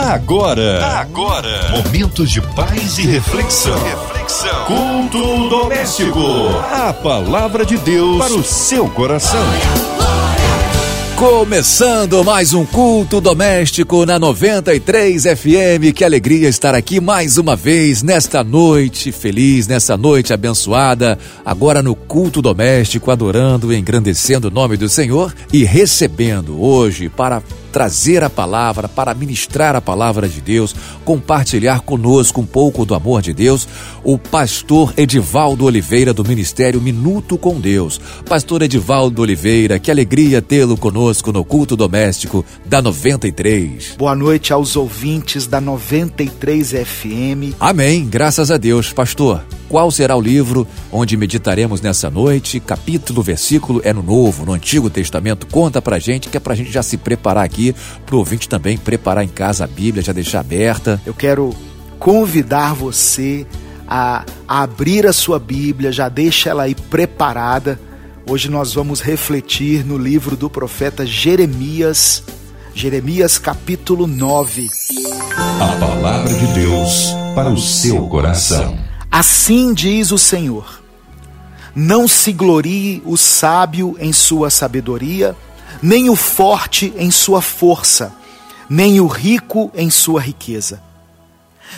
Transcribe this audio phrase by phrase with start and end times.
[0.00, 3.76] Agora, agora, momentos de paz e reflexão.
[3.82, 4.64] reflexão.
[4.64, 6.20] Culto doméstico.
[6.70, 9.44] A palavra de Deus para o seu coração.
[11.16, 15.92] Começando mais um culto doméstico na 93 FM.
[15.92, 21.18] Que alegria estar aqui mais uma vez nesta noite feliz, nessa noite abençoada.
[21.44, 27.42] Agora no culto doméstico, adorando e engrandecendo o nome do Senhor e recebendo hoje para
[27.72, 30.74] trazer a palavra, para ministrar a palavra de Deus,
[31.04, 33.68] compartilhar conosco um pouco do amor de Deus,
[34.02, 38.00] o pastor Edivaldo Oliveira do Ministério Minuto com Deus.
[38.28, 43.94] Pastor Edivaldo Oliveira, que alegria tê-lo conosco no culto doméstico da 93.
[43.98, 47.54] Boa noite aos ouvintes da 93 FM.
[47.60, 49.44] Amém, graças a Deus, pastor.
[49.68, 52.58] Qual será o livro onde meditaremos nessa noite?
[52.58, 55.46] Capítulo, versículo é no Novo, no Antigo Testamento.
[55.46, 57.74] Conta pra gente, que é pra gente já se preparar aqui,
[58.06, 61.00] pro ouvinte também preparar em casa a Bíblia, já deixar aberta.
[61.04, 61.54] Eu quero
[61.98, 63.46] convidar você
[63.86, 67.78] a, a abrir a sua Bíblia, já deixa ela aí preparada.
[68.26, 72.22] Hoje nós vamos refletir no livro do profeta Jeremias,
[72.74, 74.66] Jeremias capítulo 9.
[75.60, 78.87] A palavra de Deus para o seu coração.
[79.10, 80.82] Assim diz o Senhor:
[81.74, 85.34] Não se glorie o sábio em sua sabedoria,
[85.82, 88.14] nem o forte em sua força,
[88.68, 90.82] nem o rico em sua riqueza.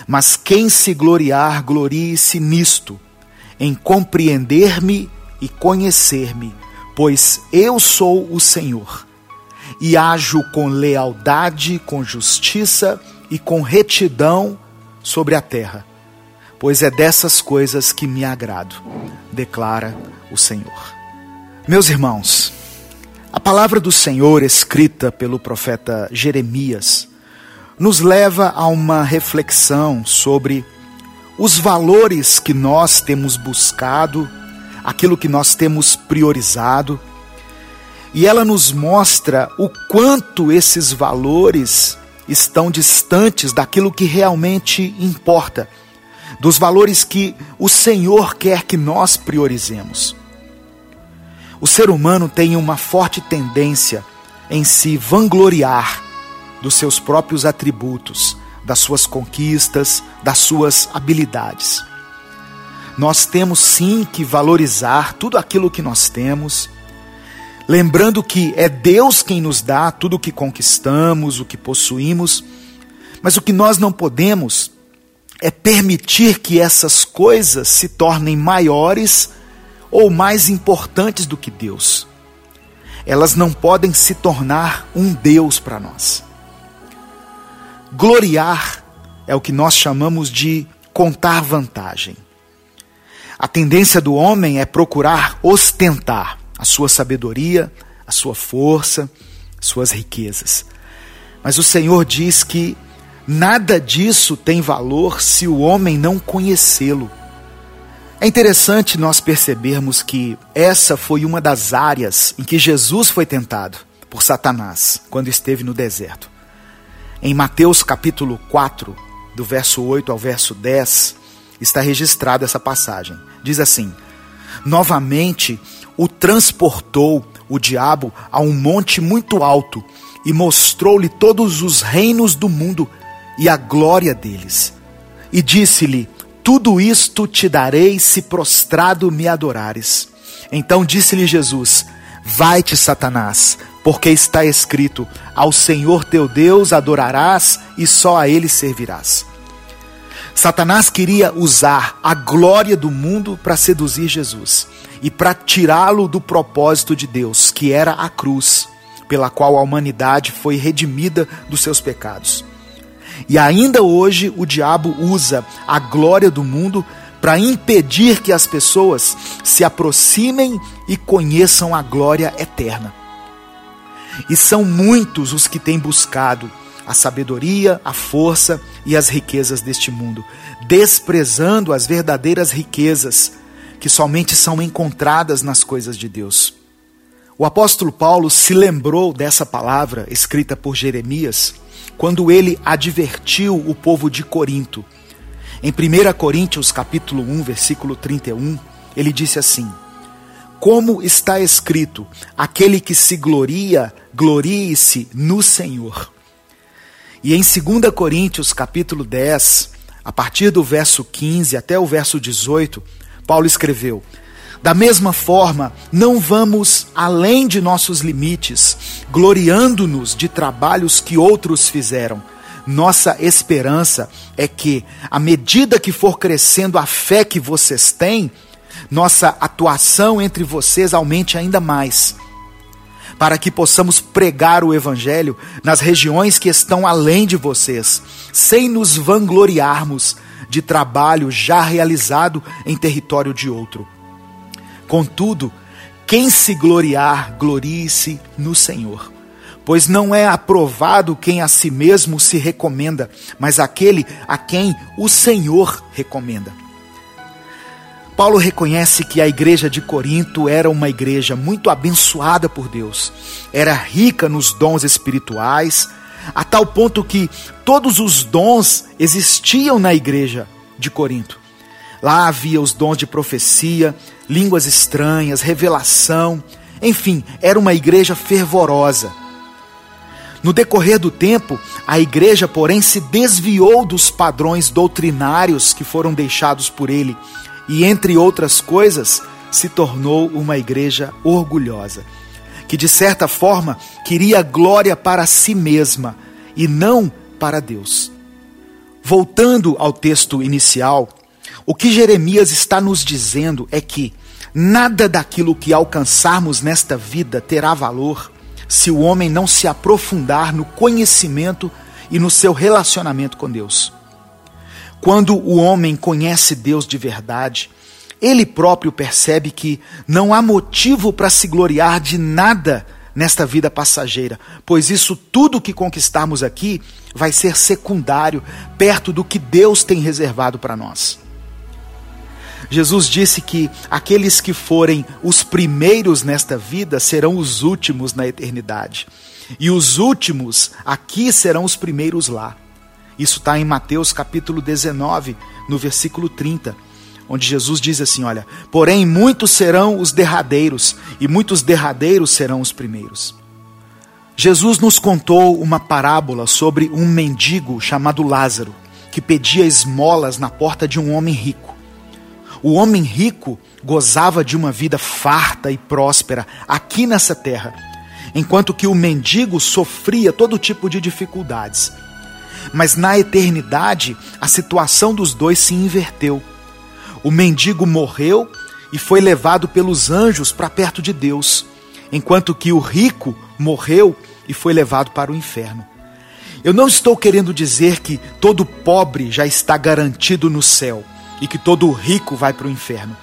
[0.06, 2.98] Mas quem se gloriar, glorie-se nisto,
[3.58, 5.08] em compreender-me
[5.40, 6.52] e conhecer-me,
[6.96, 9.06] pois eu sou o Senhor,
[9.80, 14.58] e ajo com lealdade, com justiça e com retidão
[15.02, 15.89] sobre a terra
[16.60, 18.76] pois é dessas coisas que me agrado,
[19.32, 19.96] declara
[20.30, 20.94] o Senhor.
[21.66, 22.52] Meus irmãos,
[23.32, 27.08] a palavra do Senhor escrita pelo profeta Jeremias
[27.78, 30.62] nos leva a uma reflexão sobre
[31.38, 34.28] os valores que nós temos buscado,
[34.84, 37.00] aquilo que nós temos priorizado,
[38.12, 41.96] e ela nos mostra o quanto esses valores
[42.28, 45.66] estão distantes daquilo que realmente importa
[46.40, 50.16] dos valores que o Senhor quer que nós priorizemos.
[51.60, 54.02] O ser humano tem uma forte tendência
[54.48, 56.02] em se vangloriar
[56.62, 61.84] dos seus próprios atributos, das suas conquistas, das suas habilidades.
[62.96, 66.70] Nós temos sim que valorizar tudo aquilo que nós temos,
[67.68, 72.42] lembrando que é Deus quem nos dá tudo o que conquistamos, o que possuímos,
[73.22, 74.70] mas o que nós não podemos
[75.40, 79.30] é permitir que essas coisas se tornem maiores
[79.90, 82.06] ou mais importantes do que Deus.
[83.06, 86.22] Elas não podem se tornar um Deus para nós.
[87.92, 88.84] Gloriar
[89.26, 92.16] é o que nós chamamos de contar vantagem.
[93.38, 97.72] A tendência do homem é procurar ostentar a sua sabedoria,
[98.06, 99.10] a sua força,
[99.58, 100.66] suas riquezas.
[101.42, 102.76] Mas o Senhor diz que
[103.32, 107.08] Nada disso tem valor se o homem não conhecê-lo.
[108.20, 113.78] É interessante nós percebermos que essa foi uma das áreas em que Jesus foi tentado
[114.10, 116.28] por Satanás quando esteve no deserto.
[117.22, 118.96] Em Mateus capítulo 4,
[119.36, 121.14] do verso 8 ao verso 10,
[121.60, 123.16] está registrada essa passagem.
[123.44, 123.94] Diz assim:
[124.66, 125.56] Novamente
[125.96, 129.84] o transportou o diabo a um monte muito alto
[130.26, 132.90] e mostrou-lhe todos os reinos do mundo
[133.40, 134.74] e a glória deles.
[135.32, 136.06] E disse-lhe:
[136.44, 140.10] Tudo isto te darei se prostrado me adorares.
[140.52, 141.86] Então disse-lhe Jesus:
[142.22, 149.24] Vai-te, Satanás, porque está escrito: Ao Senhor teu Deus adorarás e só a ele servirás.
[150.34, 154.68] Satanás queria usar a glória do mundo para seduzir Jesus
[155.02, 158.68] e para tirá-lo do propósito de Deus, que era a cruz,
[159.08, 162.44] pela qual a humanidade foi redimida dos seus pecados.
[163.28, 166.84] E ainda hoje o diabo usa a glória do mundo
[167.20, 170.58] para impedir que as pessoas se aproximem
[170.88, 172.94] e conheçam a glória eterna.
[174.28, 176.50] E são muitos os que têm buscado
[176.86, 180.24] a sabedoria, a força e as riquezas deste mundo,
[180.66, 183.32] desprezando as verdadeiras riquezas
[183.78, 186.59] que somente são encontradas nas coisas de Deus.
[187.40, 191.54] O apóstolo Paulo se lembrou dessa palavra escrita por Jeremias
[191.96, 194.84] quando ele advertiu o povo de Corinto.
[195.62, 198.58] Em 1 Coríntios capítulo 1, versículo 31,
[198.94, 199.66] ele disse assim:
[200.60, 202.06] Como está escrito,
[202.36, 206.12] aquele que se gloria, glorie-se no Senhor.
[207.24, 209.70] E em 2 Coríntios, capítulo 10,
[210.04, 212.82] a partir do verso 15 até o verso 18,
[213.26, 214.02] Paulo escreveu:
[214.62, 218.76] Da mesma forma, não vamos além de nossos limites,
[219.10, 222.22] gloriando-nos de trabalhos que outros fizeram.
[222.66, 228.30] Nossa esperança é que, à medida que for crescendo a fé que vocês têm,
[228.90, 232.16] nossa atuação entre vocês aumente ainda mais
[233.20, 238.02] para que possamos pregar o Evangelho nas regiões que estão além de vocês,
[238.32, 240.16] sem nos vangloriarmos
[240.48, 243.86] de trabalho já realizado em território de outro.
[244.90, 245.52] Contudo,
[246.04, 249.12] quem se gloriar, glorie-se no Senhor.
[249.64, 253.08] Pois não é aprovado quem a si mesmo se recomenda,
[253.38, 256.52] mas aquele a quem o Senhor recomenda.
[258.16, 263.12] Paulo reconhece que a igreja de Corinto era uma igreja muito abençoada por Deus,
[263.52, 265.88] era rica nos dons espirituais,
[266.34, 267.30] a tal ponto que
[267.64, 271.38] todos os dons existiam na igreja de Corinto.
[272.02, 273.94] Lá havia os dons de profecia,
[274.30, 276.42] línguas estranhas, revelação,
[276.80, 279.12] enfim, era uma igreja fervorosa.
[280.40, 286.70] No decorrer do tempo, a igreja, porém, se desviou dos padrões doutrinários que foram deixados
[286.70, 287.16] por ele
[287.68, 292.04] e, entre outras coisas, se tornou uma igreja orgulhosa,
[292.68, 296.16] que de certa forma queria glória para si mesma
[296.56, 298.12] e não para Deus.
[299.02, 301.08] Voltando ao texto inicial,
[301.66, 304.14] o que Jeremias está nos dizendo é que
[304.54, 308.30] nada daquilo que alcançarmos nesta vida terá valor
[308.68, 311.70] se o homem não se aprofundar no conhecimento
[312.10, 313.92] e no seu relacionamento com Deus.
[315.00, 317.70] Quando o homem conhece Deus de verdade,
[318.20, 324.38] ele próprio percebe que não há motivo para se gloriar de nada nesta vida passageira,
[324.64, 326.80] pois isso tudo que conquistarmos aqui
[327.14, 328.42] vai ser secundário
[328.78, 331.18] perto do que Deus tem reservado para nós.
[332.70, 339.08] Jesus disse que aqueles que forem os primeiros nesta vida serão os últimos na eternidade,
[339.58, 342.56] e os últimos aqui serão os primeiros lá.
[343.18, 345.36] Isso está em Mateus capítulo 19,
[345.68, 346.76] no versículo 30,
[347.28, 352.70] onde Jesus diz assim: Olha, porém muitos serão os derradeiros, e muitos derradeiros serão os
[352.70, 353.34] primeiros.
[354.36, 358.74] Jesus nos contou uma parábola sobre um mendigo chamado Lázaro,
[359.10, 361.79] que pedia esmolas na porta de um homem rico.
[362.62, 367.74] O homem rico gozava de uma vida farta e próspera aqui nessa terra,
[368.34, 371.90] enquanto que o mendigo sofria todo tipo de dificuldades.
[372.74, 376.42] Mas na eternidade, a situação dos dois se inverteu.
[377.24, 378.50] O mendigo morreu
[378.92, 381.64] e foi levado pelos anjos para perto de Deus,
[382.12, 384.14] enquanto que o rico morreu
[384.46, 385.86] e foi levado para o inferno.
[386.62, 391.02] Eu não estou querendo dizer que todo pobre já está garantido no céu
[391.40, 393.16] e que todo rico vai para o inferno,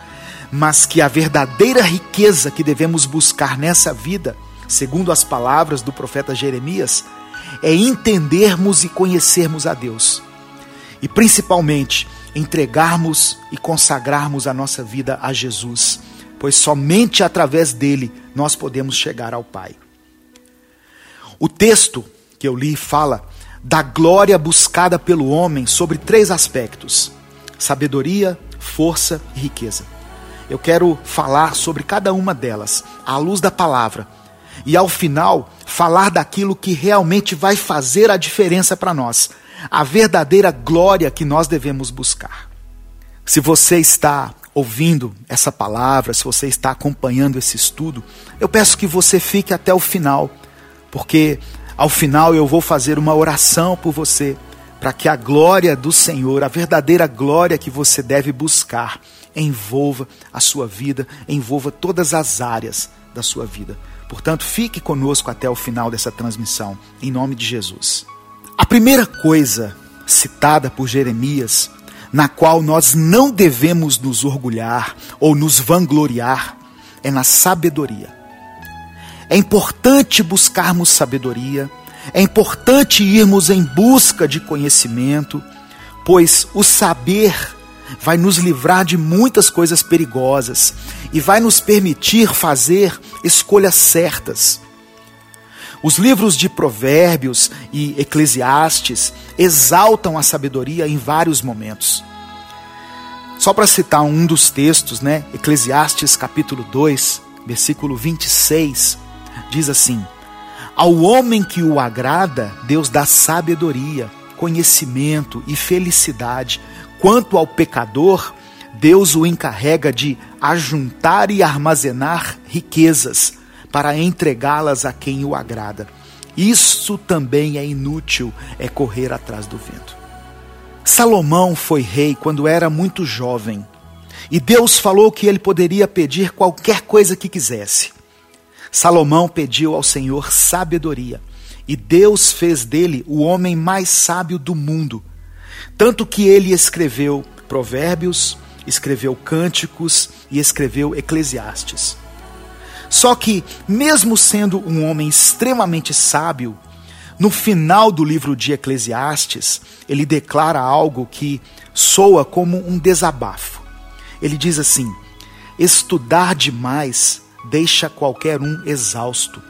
[0.51, 4.35] mas que a verdadeira riqueza que devemos buscar nessa vida,
[4.67, 7.05] segundo as palavras do profeta Jeremias,
[7.61, 10.21] é entendermos e conhecermos a Deus.
[11.01, 15.99] E principalmente, entregarmos e consagrarmos a nossa vida a Jesus,
[16.39, 19.75] pois somente através dele nós podemos chegar ao Pai.
[21.39, 22.03] O texto
[22.39, 23.27] que eu li fala
[23.63, 27.11] da glória buscada pelo homem sobre três aspectos:
[27.57, 29.85] sabedoria, força e riqueza.
[30.49, 34.07] Eu quero falar sobre cada uma delas, à luz da palavra,
[34.65, 39.29] e ao final falar daquilo que realmente vai fazer a diferença para nós,
[39.69, 42.49] a verdadeira glória que nós devemos buscar.
[43.25, 48.03] Se você está ouvindo essa palavra, se você está acompanhando esse estudo,
[48.39, 50.31] eu peço que você fique até o final,
[50.89, 51.39] porque
[51.77, 54.37] ao final eu vou fazer uma oração por você,
[54.79, 58.99] para que a glória do Senhor, a verdadeira glória que você deve buscar,
[59.35, 63.77] envolva a sua vida, envolva todas as áreas da sua vida.
[64.07, 68.05] Portanto, fique conosco até o final dessa transmissão, em nome de Jesus.
[68.57, 71.69] A primeira coisa citada por Jeremias,
[72.11, 76.57] na qual nós não devemos nos orgulhar ou nos vangloriar,
[77.03, 78.15] é na sabedoria.
[79.29, 81.69] É importante buscarmos sabedoria,
[82.13, 85.43] é importante irmos em busca de conhecimento,
[86.05, 87.55] pois o saber
[88.01, 90.73] vai nos livrar de muitas coisas perigosas
[91.13, 94.61] e vai nos permitir fazer escolhas certas.
[95.83, 102.03] Os livros de Provérbios e Eclesiastes exaltam a sabedoria em vários momentos.
[103.37, 105.23] Só para citar um dos textos, né?
[105.33, 108.97] Eclesiastes capítulo 2, versículo 26,
[109.51, 110.03] diz assim:
[110.77, 116.61] Ao homem que o agrada, Deus dá sabedoria, conhecimento e felicidade.
[116.99, 118.31] Quanto ao pecador,
[118.75, 123.33] Deus o encarrega de ajuntar e armazenar riquezas
[123.71, 125.87] para entregá-las a quem o agrada.
[126.37, 129.97] Isso também é inútil, é correr atrás do vento.
[130.85, 133.65] Salomão foi rei quando era muito jovem,
[134.29, 137.96] e Deus falou que ele poderia pedir qualquer coisa que quisesse.
[138.71, 141.21] Salomão pediu ao Senhor sabedoria,
[141.67, 145.03] e Deus fez dele o homem mais sábio do mundo.
[145.77, 151.97] Tanto que ele escreveu Provérbios, escreveu Cânticos e escreveu Eclesiastes.
[152.89, 156.57] Só que, mesmo sendo um homem extremamente sábio,
[157.19, 161.41] no final do livro de Eclesiastes, ele declara algo que
[161.73, 163.61] soa como um desabafo.
[164.21, 164.87] Ele diz assim:
[165.57, 169.41] estudar demais deixa qualquer um exausto.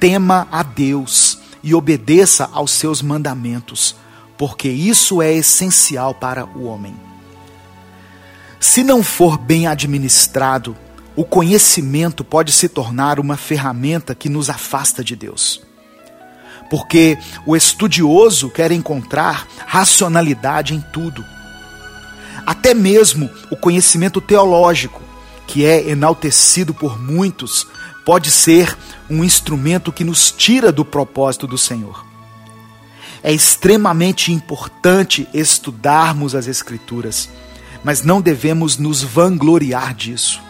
[0.00, 3.96] Tema a Deus e obedeça aos seus mandamentos,
[4.36, 6.94] porque isso é essencial para o homem.
[8.60, 10.76] Se não for bem administrado,
[11.14, 15.60] o conhecimento pode se tornar uma ferramenta que nos afasta de Deus.
[16.70, 21.24] Porque o estudioso quer encontrar racionalidade em tudo.
[22.46, 25.02] Até mesmo o conhecimento teológico,
[25.48, 27.66] que é enaltecido por muitos,
[28.04, 28.76] pode ser
[29.10, 32.06] um instrumento que nos tira do propósito do Senhor.
[33.22, 37.30] É extremamente importante estudarmos as Escrituras,
[37.82, 40.40] mas não devemos nos vangloriar disso.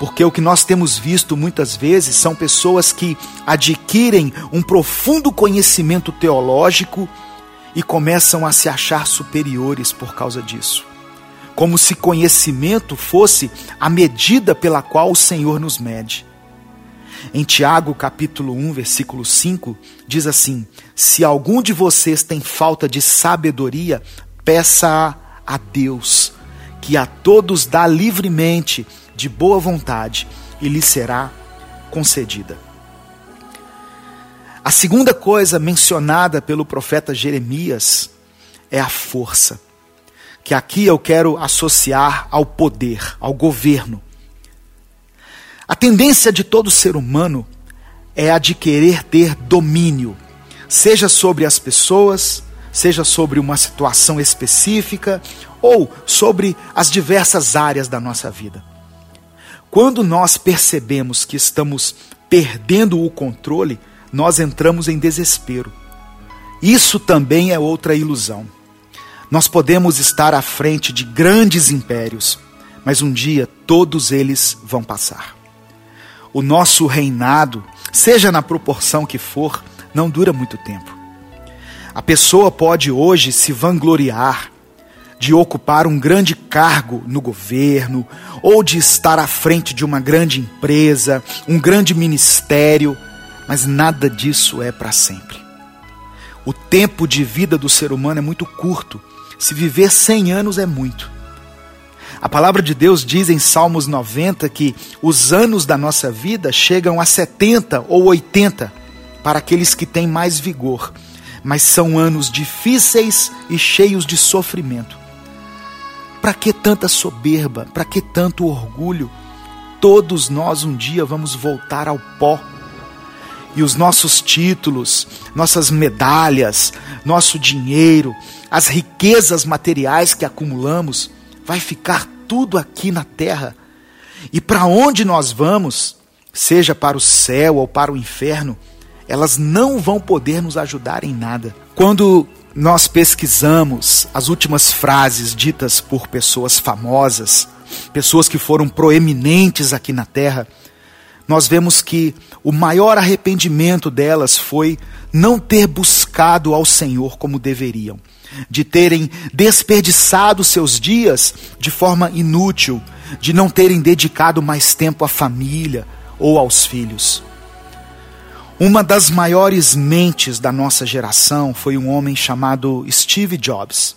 [0.00, 6.10] Porque o que nós temos visto muitas vezes são pessoas que adquirem um profundo conhecimento
[6.10, 7.08] teológico
[7.76, 10.93] e começam a se achar superiores por causa disso.
[11.54, 16.26] Como se conhecimento fosse a medida pela qual o Senhor nos mede.
[17.32, 23.00] Em Tiago, capítulo 1, versículo 5, diz assim: Se algum de vocês tem falta de
[23.00, 24.02] sabedoria,
[24.44, 26.32] peça a Deus,
[26.80, 30.26] que a todos dá livremente de boa vontade
[30.60, 31.30] e lhe será
[31.90, 32.58] concedida.
[34.64, 38.10] A segunda coisa mencionada pelo profeta Jeremias
[38.70, 39.60] é a força,
[40.44, 44.02] que aqui eu quero associar ao poder, ao governo.
[45.66, 47.46] A tendência de todo ser humano
[48.14, 50.14] é a de querer ter domínio,
[50.68, 55.22] seja sobre as pessoas, seja sobre uma situação específica
[55.62, 58.62] ou sobre as diversas áreas da nossa vida.
[59.70, 61.94] Quando nós percebemos que estamos
[62.28, 63.80] perdendo o controle,
[64.12, 65.72] nós entramos em desespero.
[66.60, 68.46] Isso também é outra ilusão.
[69.34, 72.38] Nós podemos estar à frente de grandes impérios,
[72.84, 75.34] mas um dia todos eles vão passar.
[76.32, 80.96] O nosso reinado, seja na proporção que for, não dura muito tempo.
[81.92, 84.52] A pessoa pode hoje se vangloriar
[85.18, 88.06] de ocupar um grande cargo no governo,
[88.40, 92.96] ou de estar à frente de uma grande empresa, um grande ministério,
[93.48, 95.42] mas nada disso é para sempre.
[96.46, 99.00] O tempo de vida do ser humano é muito curto.
[99.38, 101.10] Se viver 100 anos é muito.
[102.20, 107.00] A palavra de Deus diz em Salmos 90 que os anos da nossa vida chegam
[107.00, 108.72] a 70 ou 80
[109.22, 110.92] para aqueles que têm mais vigor,
[111.42, 114.96] mas são anos difíceis e cheios de sofrimento.
[116.22, 117.66] Para que tanta soberba?
[117.74, 119.10] Para que tanto orgulho?
[119.80, 122.40] Todos nós um dia vamos voltar ao pó.
[123.56, 126.72] E os nossos títulos, nossas medalhas,
[127.04, 128.14] nosso dinheiro,
[128.50, 131.10] as riquezas materiais que acumulamos,
[131.44, 133.54] vai ficar tudo aqui na terra.
[134.32, 135.96] E para onde nós vamos,
[136.32, 138.58] seja para o céu ou para o inferno,
[139.06, 141.54] elas não vão poder nos ajudar em nada.
[141.74, 147.48] Quando nós pesquisamos as últimas frases ditas por pessoas famosas,
[147.92, 150.46] pessoas que foram proeminentes aqui na terra,
[151.26, 154.78] nós vemos que o maior arrependimento delas foi
[155.12, 157.98] não ter buscado ao Senhor como deveriam,
[158.50, 162.82] de terem desperdiçado seus dias de forma inútil,
[163.20, 165.86] de não terem dedicado mais tempo à família
[166.18, 167.22] ou aos filhos.
[168.58, 173.96] Uma das maiores mentes da nossa geração foi um homem chamado Steve Jobs,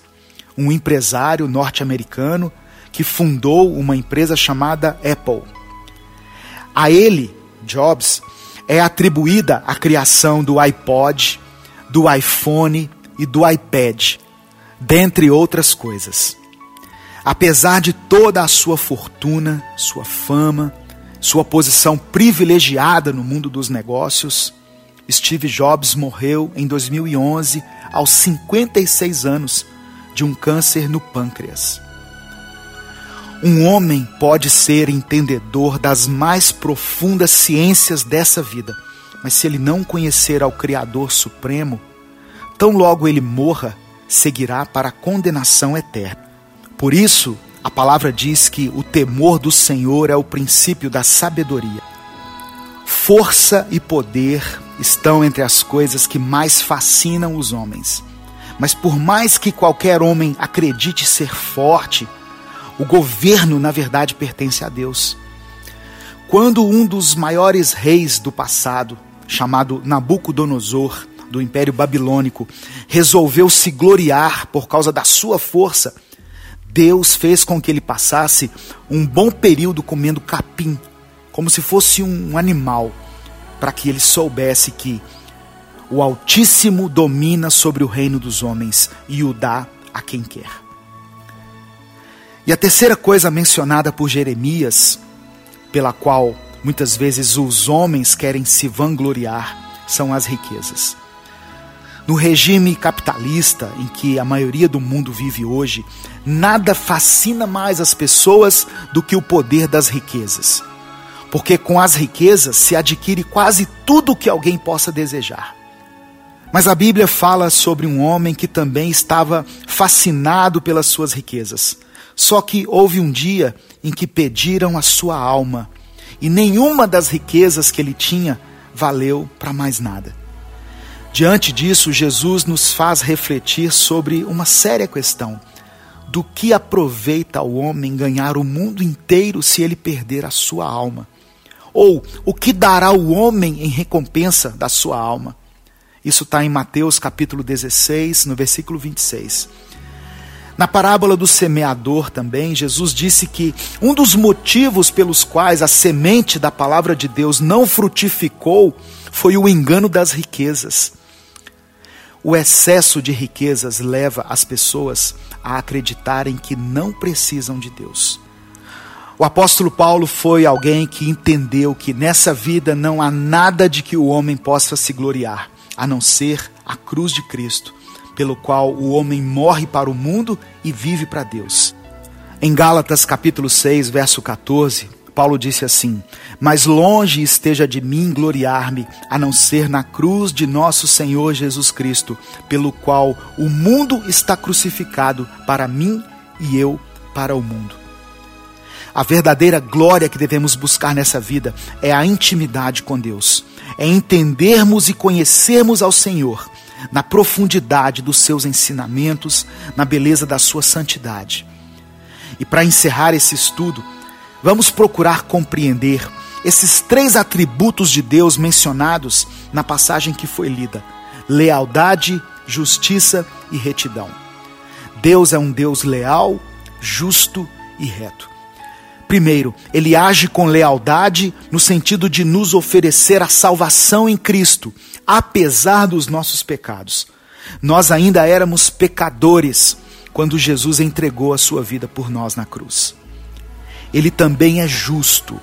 [0.57, 2.51] um empresário norte-americano
[2.91, 5.57] que fundou uma empresa chamada Apple.
[6.77, 8.22] A ele, Jobs,
[8.67, 11.39] é atribuída a criação do iPod,
[11.89, 14.17] do iPhone e do iPad,
[14.79, 16.38] dentre outras coisas.
[17.25, 20.72] Apesar de toda a sua fortuna, sua fama,
[21.19, 24.53] sua posição privilegiada no mundo dos negócios,
[25.10, 29.65] Steve Jobs morreu em 2011 aos 56 anos
[30.13, 31.87] de um câncer no pâncreas.
[33.44, 38.75] Um homem pode ser entendedor das mais profundas ciências dessa vida,
[39.24, 41.79] mas se ele não conhecer ao Criador Supremo,
[42.58, 43.77] tão logo ele morra,
[44.08, 46.27] seguirá para a condenação eterna.
[46.77, 51.82] Por isso, a palavra diz que o temor do Senhor é o princípio da sabedoria.
[52.86, 54.41] Força e poder
[54.79, 58.03] estão entre as coisas que mais fascinam os homens.
[58.58, 62.08] Mas por mais que qualquer homem acredite ser forte,
[62.79, 65.17] o governo, na verdade, pertence a Deus.
[66.27, 72.48] Quando um dos maiores reis do passado, chamado Nabucodonosor, do Império Babilônico,
[72.88, 75.93] resolveu se gloriar por causa da sua força,
[76.69, 78.51] Deus fez com que ele passasse
[78.89, 80.79] um bom período comendo capim,
[81.31, 82.91] como se fosse um animal,
[83.60, 85.01] para que ele soubesse que
[85.89, 90.67] o Altíssimo domina sobre o reino dos homens e o dá a quem quer.
[92.48, 94.98] E a terceira coisa mencionada por Jeremias,
[95.70, 100.96] pela qual muitas vezes os homens querem se vangloriar, são as riquezas.
[102.08, 105.84] No regime capitalista em que a maioria do mundo vive hoje,
[106.25, 110.63] nada fascina mais as pessoas do que o poder das riquezas.
[111.30, 115.54] Porque com as riquezas se adquire quase tudo o que alguém possa desejar.
[116.54, 121.86] Mas a Bíblia fala sobre um homem que também estava fascinado pelas suas riquezas.
[122.18, 125.70] Só que houve um dia em que pediram a sua alma,
[126.20, 128.40] e nenhuma das riquezas que ele tinha
[128.74, 130.16] valeu para mais nada.
[131.14, 135.40] Diante disso, Jesus nos faz refletir sobre uma séria questão:
[136.10, 141.08] do que aproveita o homem ganhar o mundo inteiro se ele perder a sua alma?
[141.72, 145.36] Ou o que dará o homem em recompensa da sua alma?
[146.04, 149.50] Isso está em Mateus capítulo 16, no versículo 26.
[150.58, 156.40] Na parábola do semeador também, Jesus disse que um dos motivos pelos quais a semente
[156.40, 158.75] da palavra de Deus não frutificou
[159.12, 160.94] foi o engano das riquezas.
[162.24, 168.20] O excesso de riquezas leva as pessoas a acreditarem que não precisam de Deus.
[169.20, 173.96] O apóstolo Paulo foi alguém que entendeu que nessa vida não há nada de que
[173.96, 177.76] o homem possa se gloriar, a não ser a cruz de Cristo
[178.18, 181.75] pelo qual o homem morre para o mundo e vive para Deus.
[182.42, 186.01] Em Gálatas capítulo 6, verso 14, Paulo disse assim:
[186.40, 191.70] Mas longe esteja de mim gloriar-me, a não ser na cruz de nosso Senhor Jesus
[191.70, 192.18] Cristo,
[192.50, 196.03] pelo qual o mundo está crucificado para mim
[196.40, 196.80] e eu
[197.14, 197.75] para o mundo.
[198.96, 201.53] A verdadeira glória que devemos buscar nessa vida
[201.84, 203.46] é a intimidade com Deus,
[203.77, 206.50] é entendermos e conhecermos ao Senhor
[206.92, 211.46] na profundidade dos seus ensinamentos, na beleza da sua santidade.
[212.40, 213.83] E para encerrar esse estudo,
[214.44, 216.07] vamos procurar compreender
[216.46, 220.83] esses três atributos de Deus mencionados na passagem que foi lida:
[221.27, 224.09] lealdade, justiça e retidão.
[225.01, 226.40] Deus é um Deus leal,
[226.79, 227.48] justo
[227.79, 228.37] e reto.
[229.07, 234.74] Primeiro, ele age com lealdade no sentido de nos oferecer a salvação em Cristo,
[235.05, 237.07] apesar dos nossos pecados.
[237.61, 239.77] Nós ainda éramos pecadores
[240.11, 242.96] quando Jesus entregou a sua vida por nós na cruz.
[243.93, 245.39] Ele também é justo.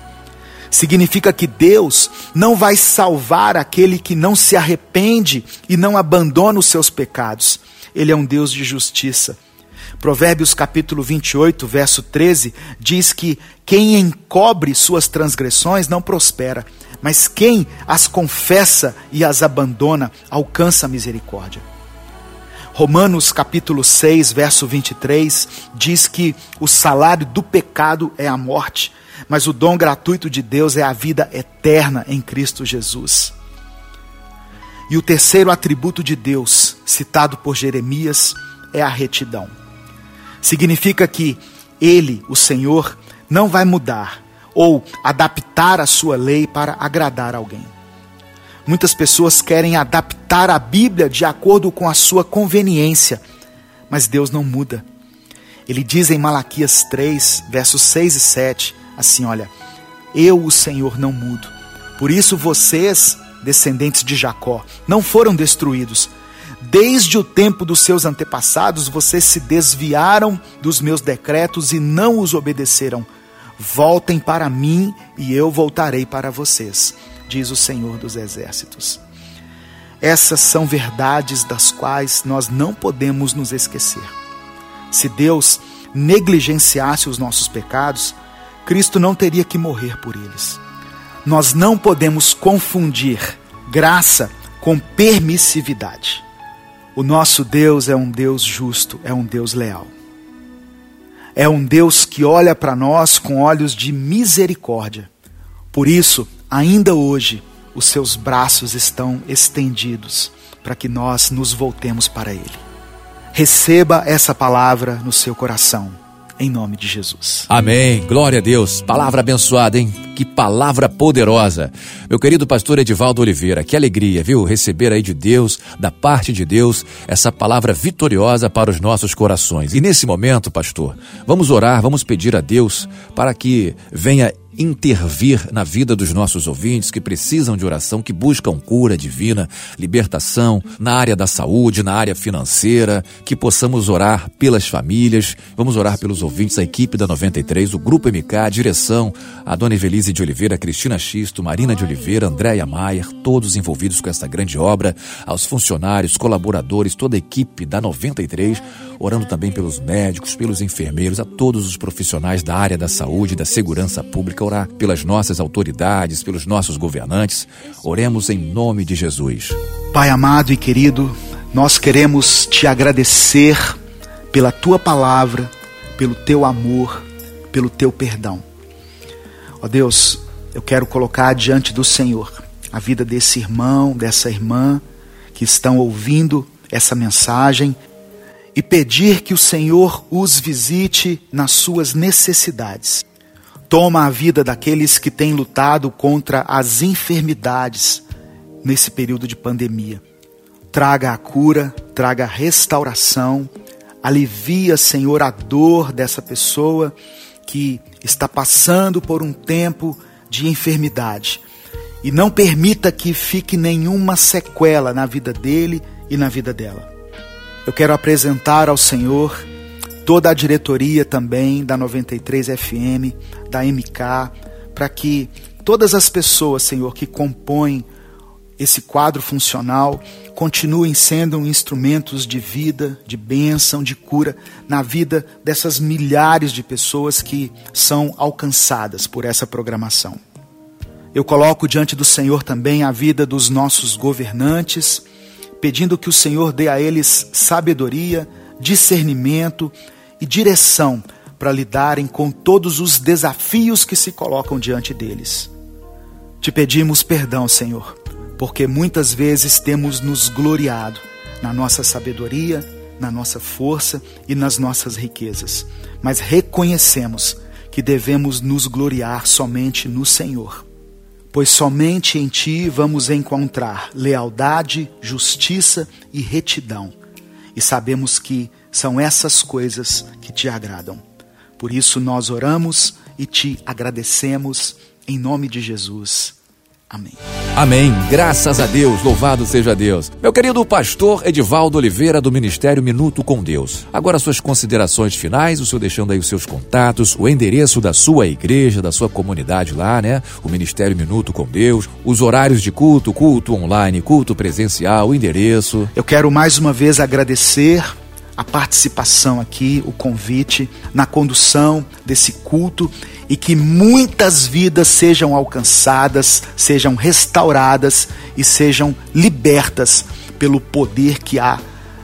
[0.69, 6.65] Significa que Deus não vai salvar aquele que não se arrepende e não abandona os
[6.67, 7.59] seus pecados.
[7.95, 9.37] Ele é um Deus de justiça.
[9.99, 16.65] Provérbios capítulo 28, verso 13, diz que quem encobre suas transgressões não prospera,
[17.01, 21.61] mas quem as confessa e as abandona alcança a misericórdia.
[22.73, 28.91] Romanos capítulo 6, verso 23 diz que o salário do pecado é a morte,
[29.29, 33.33] mas o dom gratuito de Deus é a vida eterna em Cristo Jesus.
[34.89, 38.35] E o terceiro atributo de Deus, citado por Jeremias,
[38.73, 39.64] é a retidão.
[40.45, 41.35] Significa que
[41.81, 42.95] ele, o Senhor,
[43.27, 47.65] não vai mudar ou adaptar a sua lei para agradar alguém.
[48.67, 53.19] Muitas pessoas querem adaptar a Bíblia de acordo com a sua conveniência,
[53.89, 54.85] mas Deus não muda.
[55.67, 59.49] Ele diz em Malaquias 3, versos 6 e 7, assim: Olha,
[60.13, 61.47] eu, o Senhor, não mudo.
[61.97, 66.07] Por isso vocês, descendentes de Jacó, não foram destruídos,
[66.65, 72.33] Desde o tempo dos seus antepassados, vocês se desviaram dos meus decretos e não os
[72.33, 73.05] obedeceram.
[73.57, 76.95] Voltem para mim e eu voltarei para vocês,
[77.29, 78.99] diz o Senhor dos Exércitos.
[80.01, 84.03] Essas são verdades das quais nós não podemos nos esquecer.
[84.91, 85.59] Se Deus
[85.93, 88.15] negligenciasse os nossos pecados,
[88.65, 90.59] Cristo não teria que morrer por eles.
[91.25, 93.37] Nós não podemos confundir
[93.69, 96.24] graça com permissividade.
[96.95, 99.85] O nosso Deus é um Deus justo, é um Deus leal.
[101.35, 105.09] É um Deus que olha para nós com olhos de misericórdia.
[105.71, 110.31] Por isso, ainda hoje, os seus braços estão estendidos
[110.63, 112.59] para que nós nos voltemos para Ele.
[113.33, 116.04] Receba essa palavra no seu coração
[116.39, 117.45] em nome de Jesus.
[117.47, 118.05] Amém.
[118.07, 118.81] Glória a Deus.
[118.81, 119.93] Palavra abençoada, hein?
[120.15, 121.71] Que palavra poderosa.
[122.09, 124.43] Meu querido pastor Edivaldo Oliveira, que alegria, viu?
[124.43, 129.73] Receber aí de Deus, da parte de Deus, essa palavra vitoriosa para os nossos corações.
[129.73, 135.63] E nesse momento, pastor, vamos orar, vamos pedir a Deus para que venha intervir na
[135.63, 141.15] vida dos nossos ouvintes que precisam de oração, que buscam cura divina, libertação na área
[141.15, 146.63] da saúde, na área financeira, que possamos orar pelas famílias, vamos orar pelos ouvintes, a
[146.63, 149.13] equipe da 93, o Grupo MK, a direção,
[149.45, 154.09] a Dona Evelise de Oliveira, Cristina Xisto, Marina de Oliveira, Andréia Maier, todos envolvidos com
[154.09, 158.61] essa grande obra, aos funcionários, colaboradores, toda a equipe da 93,
[158.99, 163.45] orando também pelos médicos, pelos enfermeiros, a todos os profissionais da área da saúde da
[163.45, 167.47] segurança pública, orar pelas nossas autoridades, pelos nossos governantes.
[167.83, 169.49] Oremos em nome de Jesus.
[169.93, 171.15] Pai amado e querido,
[171.53, 173.57] nós queremos te agradecer
[174.31, 175.49] pela tua palavra,
[175.97, 177.01] pelo teu amor,
[177.51, 178.43] pelo teu perdão.
[179.61, 180.19] Ó Deus,
[180.53, 184.81] eu quero colocar diante do Senhor a vida desse irmão, dessa irmã
[185.33, 187.75] que estão ouvindo essa mensagem
[188.55, 193.05] e pedir que o Senhor os visite nas suas necessidades.
[193.75, 198.01] Toma a vida daqueles que têm lutado contra as enfermidades
[198.63, 200.01] nesse período de pandemia.
[200.71, 203.49] Traga a cura, traga a restauração,
[204.01, 206.95] alivia, Senhor, a dor dessa pessoa
[207.45, 209.97] que está passando por um tempo
[210.29, 211.41] de enfermidade.
[212.01, 216.89] E não permita que fique nenhuma sequela na vida dele e na vida dela.
[217.67, 219.37] Eu quero apresentar ao Senhor
[220.05, 223.15] toda a diretoria também da 93 FM,
[223.49, 224.31] da MK,
[224.73, 225.29] para que
[225.63, 227.83] todas as pessoas, Senhor, que compõem
[228.57, 230.01] esse quadro funcional
[230.35, 234.35] continuem sendo instrumentos de vida, de bênção, de cura
[234.67, 240.17] na vida dessas milhares de pessoas que são alcançadas por essa programação.
[241.13, 245.03] Eu coloco diante do Senhor também a vida dos nossos governantes
[245.61, 248.27] pedindo que o Senhor dê a eles sabedoria,
[248.59, 249.71] discernimento
[250.19, 251.03] e direção
[251.37, 255.49] para lidarem com todos os desafios que se colocam diante deles.
[256.39, 257.97] Te pedimos perdão, Senhor,
[258.37, 260.99] porque muitas vezes temos nos gloriado
[261.41, 262.63] na nossa sabedoria,
[262.99, 265.65] na nossa força e nas nossas riquezas,
[266.01, 267.37] mas reconhecemos
[267.71, 270.65] que devemos nos gloriar somente no Senhor
[271.35, 276.93] pois somente em ti vamos encontrar lealdade, justiça e retidão.
[277.53, 281.01] E sabemos que são essas coisas que te agradam.
[281.57, 284.75] Por isso nós oramos e te agradecemos
[285.07, 286.35] em nome de Jesus.
[286.89, 287.13] Amém.
[287.55, 287.93] Amém.
[288.09, 289.01] Graças a Deus.
[289.01, 290.11] Louvado seja Deus.
[290.21, 293.87] Meu querido pastor Edivaldo Oliveira, do Ministério Minuto com Deus.
[293.93, 298.27] Agora suas considerações finais, o senhor deixando aí os seus contatos, o endereço da sua
[298.27, 300.21] igreja, da sua comunidade lá, né?
[300.43, 305.89] O Ministério Minuto com Deus, os horários de culto, culto online, culto presencial, o endereço.
[305.95, 307.81] Eu quero mais uma vez agradecer
[308.35, 312.91] a participação aqui, o convite na condução desse culto
[313.29, 320.05] e que muitas vidas sejam alcançadas, sejam restauradas e sejam libertas
[320.37, 321.59] pelo poder que há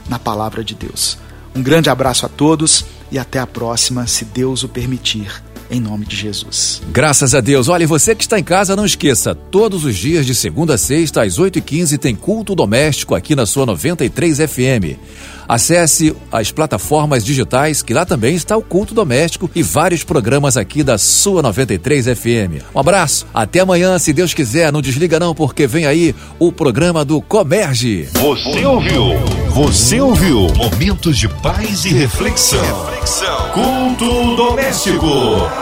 [0.08, 1.18] na palavra de Deus.
[1.54, 5.42] Um grande abraço a todos e até a próxima, se Deus o permitir
[5.72, 6.82] em nome de Jesus.
[6.92, 7.68] Graças a Deus.
[7.68, 11.22] Olha, você que está em casa, não esqueça, todos os dias de segunda a sexta,
[11.22, 14.98] às 8h15, tem culto doméstico aqui na sua 93 FM.
[15.48, 20.82] Acesse as plataformas digitais, que lá também está o culto doméstico e vários programas aqui
[20.82, 22.62] da sua 93 FM.
[22.74, 24.72] Um abraço, até amanhã, se Deus quiser.
[24.72, 28.08] Não desliga não, porque vem aí o programa do Comerge.
[28.14, 29.14] Você ouviu?
[29.50, 30.46] Você ouviu?
[30.54, 32.60] Momentos de paz e reflexão.
[32.86, 33.50] reflexão.
[33.52, 35.61] Culto doméstico.